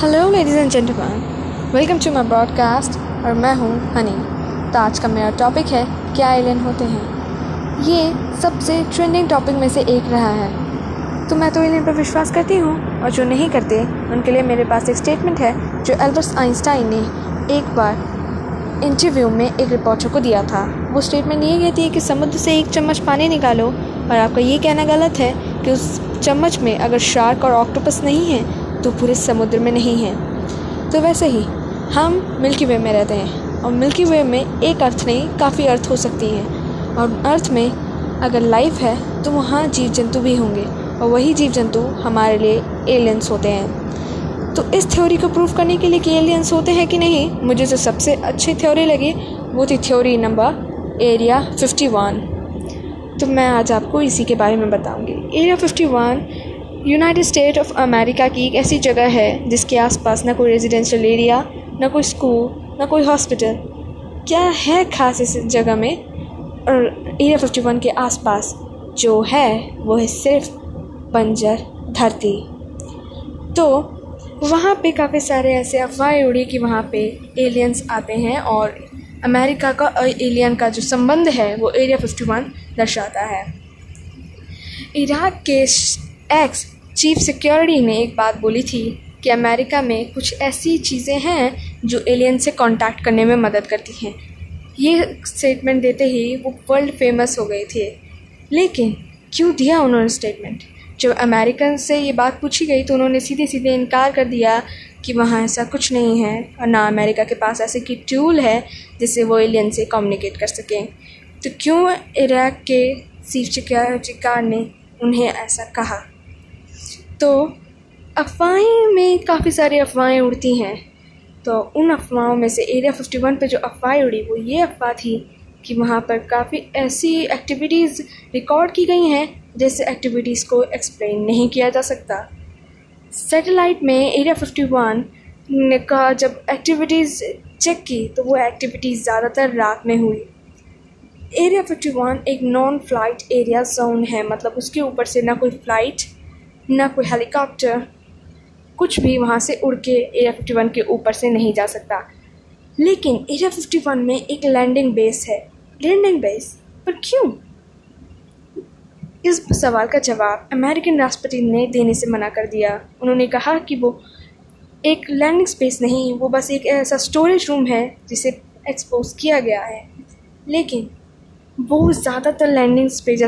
[0.00, 4.12] Hello ladies and gentleman welcome to my broadcast और मैं हूँ हनी
[4.72, 5.84] तो आज का मेरा टॉपिक है,
[6.14, 7.82] क्या एलियन होते हैं?
[7.84, 12.30] ये सबसे ट्रेंडिंग टॉपिक में से एक रहा है। तो मैं तो एलियन पर विश्वास
[12.30, 12.72] करती हूँ,
[13.02, 13.80] और जो नहीं करते,
[14.12, 15.52] उनके लिए मेरे पास एक स्टेटमेंट है,
[15.84, 17.00] जो एल्बर्ट आइंस्टाइन ने
[17.56, 22.00] एक बार इंटरव्यू में एक रिपोर्टर को दिया था। वो स्टेटमेंट ये कहती है कि
[22.00, 25.32] समुद्र से एक चम्मच पानी निकालो, और आपका ये कहना गलत है
[25.64, 29.96] कि उस चम्मच में अगर शार्क और ऑक्टोपस नहीं है तो पूरे समुद्र में नहीं
[29.96, 30.14] है।
[30.90, 31.42] तो वैसे ही,
[31.94, 35.90] हम मिल्की वे में रहते हैं और मिल्की वे में एक अर्थ नहीं, काफ़ी अर्थ
[35.90, 36.58] हो सकती हैं।
[36.90, 37.70] और अर्थ में
[38.22, 42.62] अगर लाइफ है तो वहाँ जीव जंतु भी होंगे और वही जीव जंतु हमारे लिए
[42.88, 46.86] एलियंस होते हैं। तो इस थ्योरी को प्रूव करने के लिए कि एलियंस होते हैं
[46.88, 49.12] कि नहीं, मुझे जो सबसे अच्छी थ्योरी लगी,
[49.52, 52.20] वो थी थ्योरी नंबर एरिया 51
[53.20, 56.20] तो मैं आज आपको इसी के बारे में बताऊँगी। Area 51
[56.86, 61.44] United State of America की एक ऐसी जगह है जिसके आसपास ना कोई रेजिडेंशियल एरिया
[61.80, 63.54] ना कोई स्कूल ना कोई हॉस्पिटल
[64.28, 66.04] क्या है खास इस जगह में?
[66.60, 68.54] और एरिया फिफ्टी वन के आसपास
[68.98, 70.50] जो है, वो है सिर्फ़
[71.12, 71.56] बंजर
[71.90, 72.46] धरती।
[73.54, 73.66] तो
[74.42, 78.88] वहाँ पे काफ़ी सारे ऐसे अफवाहें उड़ी कि वहाँ पे एलियंस आते हैं और
[79.24, 83.54] अमेरिका का और एलियन का जो संबंध है, वो एरिया फिफ्टी वन दर्शाता है।
[84.96, 85.66] इराक के
[86.32, 86.64] एक्स
[86.96, 88.82] चीफ सिक्योरिटी ने एक बात बोली थी
[89.22, 93.92] कि अमेरिका में कुछ ऐसी चीज़ें हैं जो एलियन से कांटेक्ट करने में मदद करती
[93.96, 94.14] हैं।
[94.80, 97.88] ये स्टेटमेंट देते ही वो वर्ल्ड फ़ेमस हो गए थे।
[98.52, 98.94] लेकिन
[99.32, 100.62] क्यों दिया उन्होंने स्टेटमेंट
[101.00, 104.62] जब अमेरिकन से ये बात पूछी गई तो उन्होंने सीधे सीधे इनकार कर दिया
[105.04, 108.62] कि वहाँ ऐसा कुछ नहीं है और ना अमेरिका के पास ऐसे की टूल है
[109.00, 110.86] जिससे वो एलियन से कम्युनिकेट कर सकें।
[111.44, 112.82] तो क्यों इराक के
[113.22, 114.66] चीफ सिक्योरिटी गार्ड ने
[115.02, 116.02] उन्हें ऐसा कहा?
[117.20, 117.32] तो
[118.18, 120.76] अफवाहें में काफ़ी सारी अफवाहें उड़ती हैं।
[121.44, 125.16] तो उन अफवाहों में से एरिया 51 पे जो अफवाहें उड़ी, वो ये अफवाह थी
[125.64, 128.02] कि वहाँ पर काफ़ी ऐसी एक्टिविटीज़
[128.34, 132.28] रिकॉर्ड की गई हैं जैसे एक्टिविटीज़ को एक्सप्लेन नहीं किया जा सकता।
[133.12, 135.04] सैटेलाइट में एरिया 51
[135.50, 137.22] ने का जब एक्टिविटीज़
[137.60, 140.24] चेक की तो वो एक्टिविटीज़ ज़्यादातर रात में हुई।
[141.38, 146.02] एरिया 51 एक नॉन फ़्लाइट एरिया जोन है मतलब उसके ऊपर से ना कोई फ़्लाइट
[146.70, 147.86] ना कोई हेलीकॉप्टर,
[148.78, 152.00] कुछ भी वहाँ से उड़ के एरिया फिफ्टी वन के ऊपर से नहीं जा सकता।
[152.78, 155.38] लेकिन एरिया फिफ्टी वन में एक लैंडिंग बेस है।
[155.82, 156.54] लैंडिंग बेस
[156.86, 157.32] पर क्यों?
[159.26, 163.76] इस सवाल का जवाब अमेरिकन राष्ट्रपति ने देने से मना कर दिया। उन्होंने कहा कि
[163.76, 164.00] वो
[164.86, 168.28] एक लैंडिंग स्पेस नहीं, वो बस एक ऐसा स्टोरेज रूम है जिसे
[168.68, 169.88] एक्सपोज किया गया है।
[170.48, 170.88] लेकिन
[171.58, 173.22] वो ज़्यादातर landing space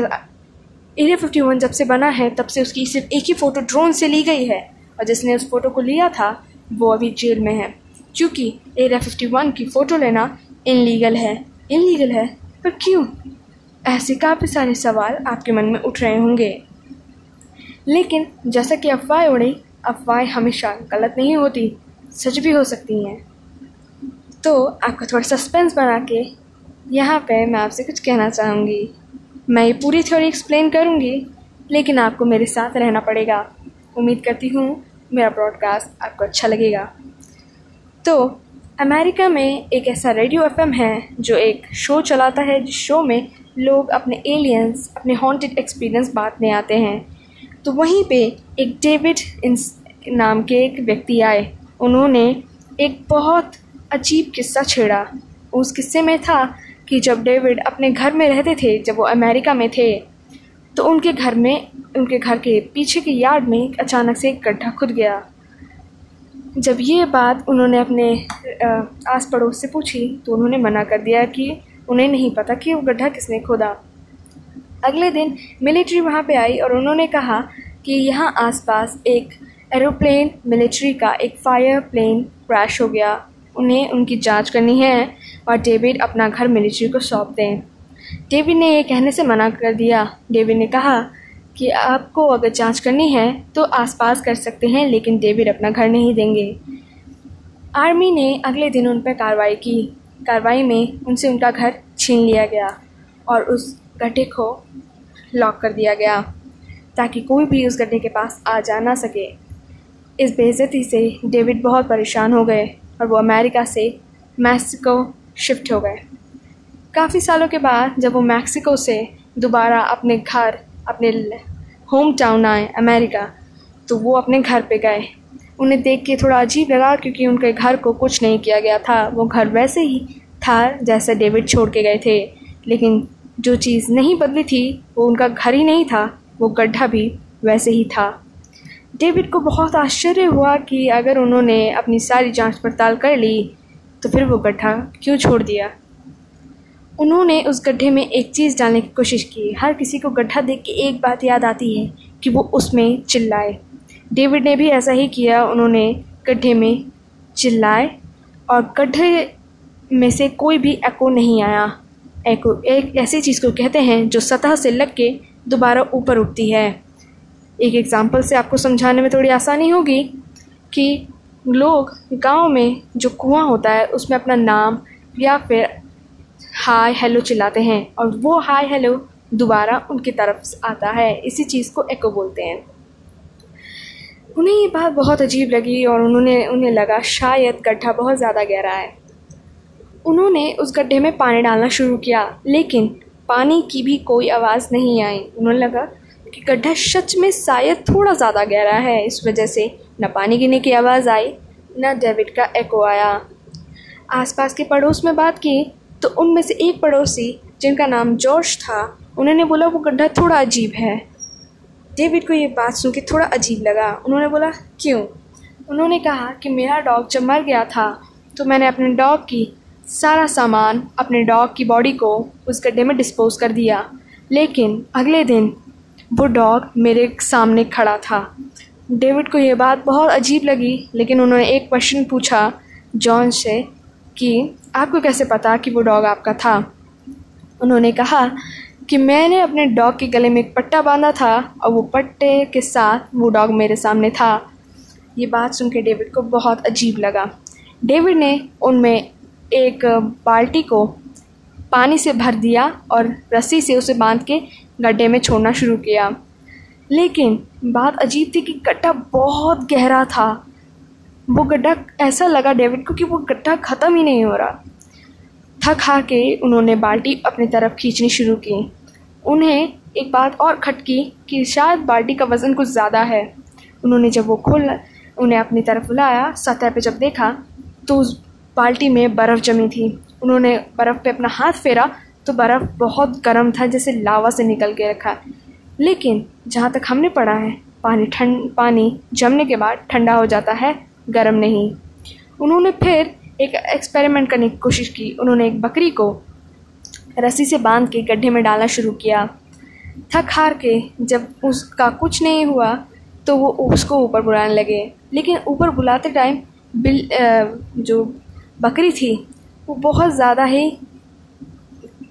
[0.99, 3.91] area fifty one जब से बना है, तब से उसकी सिर्फ़ एक ही फ़ोटो ड्रोन
[3.91, 7.55] से ली गई है। और जिसने उस फ़ोटो को लिया था, वो अभी जेल में
[7.55, 7.75] है।
[8.15, 12.37] क्योंकि एरिया फिफ्टी वन की फ़ोटो लेना इनलीगल है। इनलीगल है?
[12.63, 13.05] पर क्यों?
[13.87, 16.63] ऐसे काफ़ी सारे सवाल आपके मन में उठ रहे होंगे।
[17.87, 21.77] लेकिन जैसा कि अफवाह उड़ी, अफवाहें हमेशा गलत नहीं होती,
[22.11, 23.25] सच भी हो सकती हैं।
[24.43, 26.25] तो आपका थोड़ा सस्पेंस बना के
[26.95, 28.89] यहाँ पे मैं आपसे कुछ कहना चाहूँगी।
[29.49, 31.27] मैं ये पूरी थ्योरी एक्सप्लेन करूँगी,
[31.71, 33.55] लेकिन आपको मेरे साथ रहना पड़ेगा।
[33.97, 34.83] उम्मीद करती हूँ
[35.13, 36.83] मेरा ब्रॉडकास्ट आपको अच्छा लगेगा।
[38.05, 38.41] तो
[38.79, 43.27] अमेरिका में एक ऐसा रेडियो एफएम है, जो एक शो चलाता है, जिस शो में
[43.57, 47.05] लोग अपने एलियंस अपने हॉन्टेड एक्सपीरियंस बांटने आते हैं।
[47.65, 49.19] तो वहीं पे एक डेविड
[50.07, 52.43] नाम के एक व्यक्ति आए। उन्होंने
[52.79, 53.51] एक बहुत
[53.91, 55.07] अजीब किस्सा छेड़ा।
[55.53, 56.55] उस किस्से में था
[56.87, 59.91] कि जब डेविड अपने घर में रहते थे, जब वो अमेरिका में थे
[60.75, 61.67] तो उनके घर में,
[61.97, 65.21] उनके घर के पीछे के यार्ड में अचानक से एक गड्ढा खुद गया।
[66.57, 68.13] जब ये बात उन्होंने अपने
[69.07, 71.51] आस पड़ोस से पूछी तो उन्होंने मना कर दिया कि
[71.89, 73.75] उन्हें नहीं पता कि वो गड्ढा किसने खोदा।
[74.85, 77.39] अगले दिन मिलिट्री वहाँ पे आई और उन्होंने कहा
[77.85, 79.29] कि यहाँ आसपास एक
[79.71, 83.13] एरोप्लेन, मिलिट्री का एक फायर प्लेन क्रैश हो गया।
[83.55, 85.15] उन्हें उनकी जाँच करनी है।
[85.47, 87.61] और डेविड अपना घर मिलिट्री को सौंप दें
[88.29, 90.99] डेविड ने ये कहने से मना कर दिया। डेविड ने कहा
[91.57, 95.89] कि आपको अगर जाँच करनी है तो आसपास कर सकते हैं, लेकिन डेविड अपना घर
[95.89, 96.55] नहीं देंगे।
[97.75, 99.81] आर्मी ने अगले दिन उन पर कार्रवाई की।
[100.27, 102.67] कार्रवाई में उनसे उनका घर छीन लिया गया
[103.27, 104.65] और उस गड्ढे को
[105.35, 106.21] लॉक कर दिया गया,
[106.97, 109.27] ताकि कोई भी उस गड्ढे के पास आ जा ना सके।
[110.19, 112.65] इस बेज़ती से डेविड बहुत परेशान हो गए
[113.01, 113.99] और वो अमेरिका से
[114.39, 115.03] मैक्सिको
[115.37, 115.95] शिफ्ट हो गए।
[116.93, 119.09] काफ़ी सालों के बाद जब वो मैक्सिको से
[119.39, 121.09] दोबारा अपने घर, अपने
[121.93, 123.29] होम टाउन आए, अमेरिका
[123.89, 125.07] तो वो अपने घर पे गए।
[125.59, 129.07] उन्हें देख के थोड़ा अजीब लगा क्योंकि उनके घर को कुछ नहीं किया गया था।
[129.07, 129.99] वो घर वैसे ही
[130.47, 132.33] था जैसे डेविड छोड़ के गए थे,
[132.67, 133.07] लेकिन
[133.39, 137.71] जो चीज़ नहीं बदली थी, वो उनका घर ही नहीं था। वो गड्ढा भी वैसे
[137.71, 138.23] ही था।
[138.95, 143.55] डेविड को बहुत आश्चर्य हुआ कि अगर उन्होंने अपनी सारी जाँच पड़ताल कर ली
[144.03, 144.73] तो फिर वो गड्ढा
[145.03, 145.69] क्यों छोड़ दिया?
[146.99, 150.61] उन्होंने उस गड्ढे में एक चीज़ डालने की कोशिश की। हर किसी को गड्ढा देख
[150.61, 153.57] के एक बात याद आती है कि वो उसमें चिल्लाए।
[154.13, 156.85] डेविड ने भी ऐसा ही किया। उन्होंने गड्ढे में
[157.37, 157.89] चिल्लाए
[158.49, 159.35] और गड्ढे
[159.93, 161.65] में से कोई भी एको नहीं आया।
[162.27, 165.09] एको एक ऐसी चीज़ को कहते हैं जो सतह से लग के
[165.47, 166.67] दोबारा ऊपर उठती है।
[167.61, 170.03] एक एग्ज़ाम्पल से आपको समझाने में थोड़ी आसानी होगी
[170.73, 171.07] कि
[171.47, 174.77] लोग गाँव में जो कुआँ होता है, उसमें अपना नाम
[175.19, 175.67] या फिर
[176.65, 178.93] हाय हेलो चिल्लाते हैं और वो हाय हेलो
[179.33, 182.65] दोबारा उनकी तरफ़ आता है। इसी चीज़ को एको बोलते हैं।
[184.37, 188.71] उन्हें ये बात बहुत अजीब लगी और उन्होंने, उन्हें लगा शायद गड्ढा बहुत ज़्यादा गहरा
[188.71, 188.91] है।
[190.05, 192.87] उन्होंने उस गड्ढे में पानी डालना शुरू किया, लेकिन
[193.29, 195.87] पानी की भी कोई आवाज़ नहीं आई। उन्होंने लगा
[196.33, 199.65] कि गड्ढा सच में शायद थोड़ा ज़्यादा गहरा है। इस वजह से
[200.01, 201.33] न पानी गिरने की आवाज़ आई,
[201.79, 203.09] न डेविड का एको आया।
[204.11, 205.63] आसपास के पड़ोस में बात की
[206.01, 208.81] तो उनमें से एक पड़ोसी, जिनका नाम जॉर्ज था,
[209.17, 210.95] उन्होंने बोला, वो गड्ढा थोड़ा अजीब है।
[211.91, 215.01] डेविड को ये बात सुन के थोड़ा अजीब लगा। उन्होंने बोला, क्यों?
[215.69, 217.87] उन्होंने कहा कि, मेरा डॉग जब मर गया था
[218.37, 219.47] तो मैंने अपने डॉग की
[219.89, 222.15] सारा सामान अपने डॉग की बॉडी को
[222.47, 223.89] उस गड्ढे में डिस्पोज कर दिया।
[224.31, 225.53] लेकिन अगले दिन
[226.13, 228.37] वो डॉग मेरे सामने खड़ा था।
[228.91, 232.53] डेविड को ये बात बहुत अजीब लगी, लेकिन उन्होंने एक क्वेश्चन पूछा
[232.95, 233.67] जॉन से
[234.17, 236.73] कि, आपको कैसे पता कि वो डॉग आपका था?
[237.61, 238.31] उन्होंने कहा
[238.89, 242.61] कि, मैंने अपने डॉग के गले में एक पट्टा बांधा था और वो पट्टे के
[242.61, 244.51] साथ वो डॉग मेरे सामने था।
[245.17, 247.31] ये बात सुन के डेविड को बहुत अजीब लगा।
[247.85, 249.09] डेविड ने उनमें
[249.53, 249.85] एक
[250.25, 250.85] बाल्टी को
[251.71, 254.41] पानी से भर दिया और रस्सी से उसे बाँध के
[254.81, 256.09] गड्ढे में छोड़ना शुरू किया।
[256.91, 260.45] लेकिन बात अजीब थी कि गड्ढा बहुत गहरा था।
[261.27, 264.63] वो गड्ढा ऐसा लगा डेविड को कि वो गड्ढा ख़त्म ही नहीं हो रहा।
[265.59, 268.71] थक हार के उन्होंने बाल्टी अपनी तरफ़ खींचनी शुरू की।
[269.23, 273.23] उन्हें एक बात और खटकी कि शायद बाल्टी का वज़न कुछ ज़्यादा है।
[273.85, 274.69] उन्होंने जब वो खोल
[275.17, 277.29] उन्हें अपनी तरफ़ बुलाया, सतह पे जब देखा
[277.87, 278.21] तो उस
[278.57, 279.87] बाल्टी में बर्फ़ जमी थी।
[280.23, 281.89] उन्होंने बर्फ़ पे अपना हाथ फेरा
[282.27, 285.15] तो बर्फ़ बहुत गर्म था, जैसे लावा से निकल के रखा।
[285.79, 287.51] लेकिन जहाँ तक हमने पढ़ा है,
[287.83, 290.75] पानी ठंड पानी जमने के बाद ठंडा हो जाता है,
[291.09, 291.71] गर्म नहीं।
[292.41, 296.11] उन्होंने फिर एक एक्सपेरिमेंट करने की कोशिश की। उन्होंने एक बकरी को
[297.19, 299.25] रस्सी से बाँध के गड्ढे में डालना शुरू किया।
[300.15, 302.73] थक हार के जब उसका कुछ नहीं हुआ
[303.27, 304.81] तो वो उसको ऊपर बुलाने लगे।
[305.13, 306.39] लेकिन ऊपर बुलाते टाइम
[306.75, 307.07] बिल
[307.79, 308.03] जो
[308.61, 309.15] बकरी थी,
[309.67, 310.77] वो बहुत ज़्यादा ही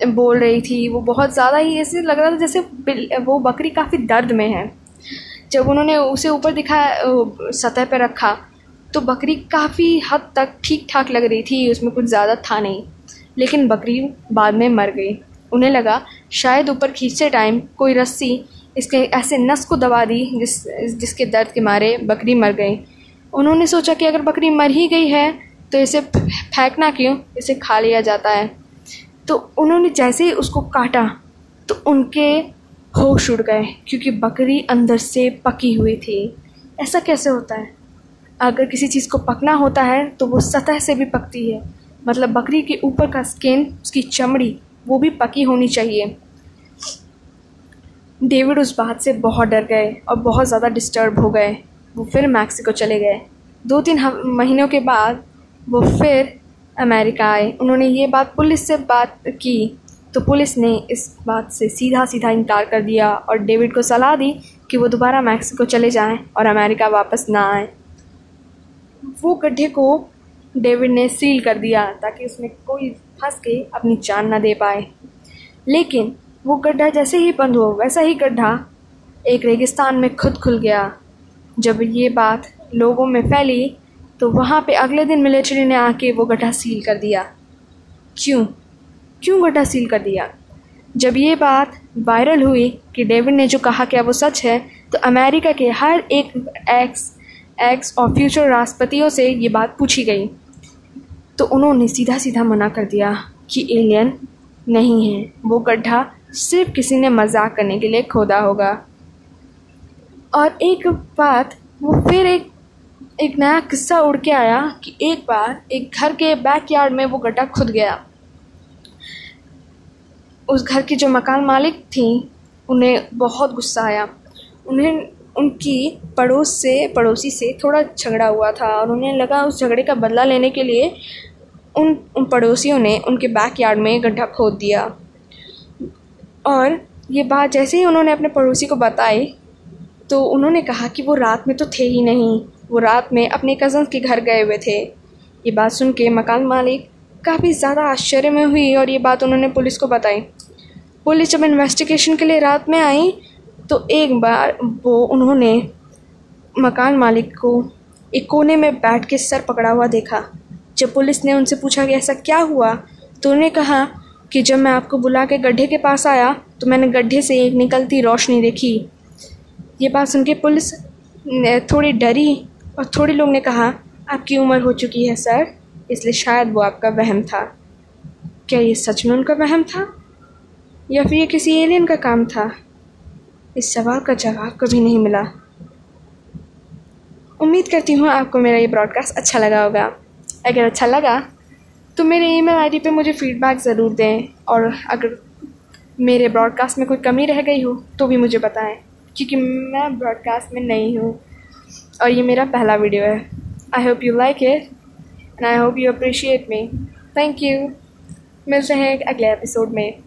[0.07, 2.61] बोल रही थी, वो बहुत ज़्यादा ही ऐसे लग रहा था जैसे
[3.21, 4.71] वो बकरी काफ़ी दर्द में है।
[5.53, 8.37] जब उन्होंने उसे ऊपर दिखाया सतह पर रखा
[8.89, 12.83] तो बकरी काफ़ी हद तक ठीक ठाक लग रही थी, उसमें कुछ ज़्यादा था नहीं।
[13.39, 14.01] लेकिन बकरी
[14.33, 15.19] बाद में मर गई।
[15.53, 16.01] उन्हें लगा,
[16.33, 18.45] शायद ऊपर खींचते टाइम कोई रस्सी
[18.77, 22.79] इसके ऐसे नस को दबा दी, जिस, जिसके दर्द के मारे बकरी मर गई।
[23.33, 25.33] उन्होंने सोचा कि अगर बकरी मर ही गई है
[25.73, 27.17] तो इसे फेंकना क्यों?
[27.39, 28.51] इसे खा लिया जाता है।
[29.25, 31.05] तो उन्होंने जैसे ही उसको काटा
[31.69, 32.29] तो उनके
[32.95, 36.35] होश उड़ गए, क्योंकि बकरी अंदर से पकी हुई थी।
[36.79, 37.71] ऐसा कैसे होता है?
[38.41, 41.63] अगर किसी चीज़ को पकना होता है तो वो सतह से भी पकती है।
[42.03, 46.17] मतलब बकरी के ऊपर का स्किन उसकी चमड़ी, वो भी पकी होनी चाहिए।
[48.21, 51.57] डेविड उस बात से बहुत डर गए और बहुत ज़्यादा डिस्टर्ब हो गए।
[51.95, 53.21] वो फिर मैक्सिको चले गए।
[53.65, 53.99] दो तीन
[54.29, 55.23] महीनों के बाद
[55.63, 56.39] वो फिर
[56.77, 59.79] अमेरिका आए। उन्होंने ये बात पुलिस से बात की
[60.15, 64.17] तो पुलिस ने इस बात से सीधा सीधा इनकार कर दिया और डेविड को सलाह
[64.17, 64.33] दी
[64.71, 67.69] कि वो दोबारा मैक्सिको चले जाएँ और अमेरिका वापस ना आए।
[69.23, 69.87] वो गड्ढे को
[70.55, 74.87] डेविड ने सील कर दिया ताकि उसमें कोई फंस के अपनी जान ना दे पाए।
[75.69, 76.15] लेकिन
[76.47, 78.59] वो गड्ढा जैसे ही बंद हो वैसा ही गड्ढा
[79.27, 80.93] एक रेगिस्तान में खुद खुल गया।
[81.59, 83.77] जब ये बात लोगों में फैली
[84.23, 87.23] तो वहाँ पे अगले दिन मिलिट्री ने आके वो गड्ढा सील कर दिया।
[88.17, 88.45] क्यों?
[89.23, 90.29] क्यों गड्ढा सील कर दिया?
[90.97, 94.59] जब ये बात वायरल हुई कि डेविड ने जो कहा क्या वो सच है
[94.93, 96.33] तो अमेरिका के हर एक
[96.71, 97.03] एक्स
[97.63, 100.27] एक्स और फ्यूचर राष्ट्रपतियों से ये बात पूछी गई।
[101.39, 103.13] तो उन्होंने सीधा सीधा मना कर दिया
[103.51, 104.13] कि एलियन
[104.69, 108.71] नहीं है। वो गड्ढा सिर्फ़ किसी ने मज़ाक करने के लिए खोदा होगा।
[110.35, 110.87] और एक
[111.19, 112.52] बात, वो फिर एक
[113.19, 117.19] एक नया किस्सा उड़ के आया कि एक बार एक घर के बैकयार्ड में वो
[117.19, 118.05] गड्ढा खुद गया।
[120.49, 122.31] उस घर की जो मकान मालिक थी,
[122.69, 124.09] उन्हें बहुत गुस्सा आया।
[124.67, 129.83] उन्हें, उनकी पड़ोस से, पड़ोसी से थोड़ा झगड़ा हुआ था और उन्हें लगा उस झगड़े
[129.83, 130.95] का बदला लेने के लिए
[131.77, 134.85] उन उन पड़ोसियों ने उनके बैक यार्ड में गड्ढा खोद दिया।
[136.47, 139.25] और ये बात जैसे ही उन्होंने अपने पड़ोसी को बताई
[140.11, 142.41] तो उन्होंने कहा कि वो रात में तो थे ही नहीं।
[142.71, 144.79] वो रात में अपने कज़न के घर गए हुए थे।
[145.45, 146.89] ये बात सुन के मकान मालिक
[147.25, 150.21] काफ़ी ज़्यादा आश्चर्य में हुई और ये बात उन्होंने पुलिस को बताई।
[151.05, 153.11] पुलिस जब इन्वेस्टिगेशन के लिए रात में आई
[153.71, 155.53] तो एक बार वो उन्होंने
[156.57, 157.53] मकान मालिक को
[158.13, 160.23] एक कोने में बैठ के सर पकड़ा हुआ देखा।
[160.79, 163.85] जब पुलिस ने उनसे पूछा कि ऐसा क्या हुआ तो उन्होंने कहा
[164.33, 167.55] कि जब मैं आपको बुला के गड्ढे के पास आया तो मैंने गड्ढे से एक
[167.55, 168.75] निकलती रोशनी देखी।
[169.81, 170.73] ये बात सुन के पुलिस
[171.73, 172.31] थोड़ी डरी
[172.79, 173.73] और थोड़े लोग ने कहा,
[174.09, 175.47] आपकी उम्र हो चुकी है, सर।
[175.91, 177.41] इसलिए शायद वो आपका वहम था।
[178.49, 179.87] क्या ये सच में उनका वहम था?
[180.91, 182.51] या फिर ये किसी एलियन का काम था?
[183.57, 185.23] इस सवाल का जवाब कभी नहीं मिला।
[187.41, 189.85] उम्मीद करती हूँ आपको मेरा ये ब्रॉडकास्ट अच्छा लगा होगा।
[190.47, 191.19] अगर अच्छा लगा
[191.97, 195.17] तो मेरे ईमेल आईडी पे मुझे फीडबैक ज़रूर दें। और अगर
[196.01, 198.77] मेरे ब्रॉडकास्ट में कोई कमी रह गई हो तो भी मुझे बताएँ।
[199.17, 201.13] क्योंकि मैं ब्रॉडकास्ट में नहीं हूँ।
[202.01, 203.31] और ये मेरा पहला वीडियो है।
[203.75, 204.71] I hope you like it
[205.39, 206.67] and I hope you appreciate me
[207.17, 207.69] thank you
[208.49, 210.03] मिलते हैं अगले एपिसोड में।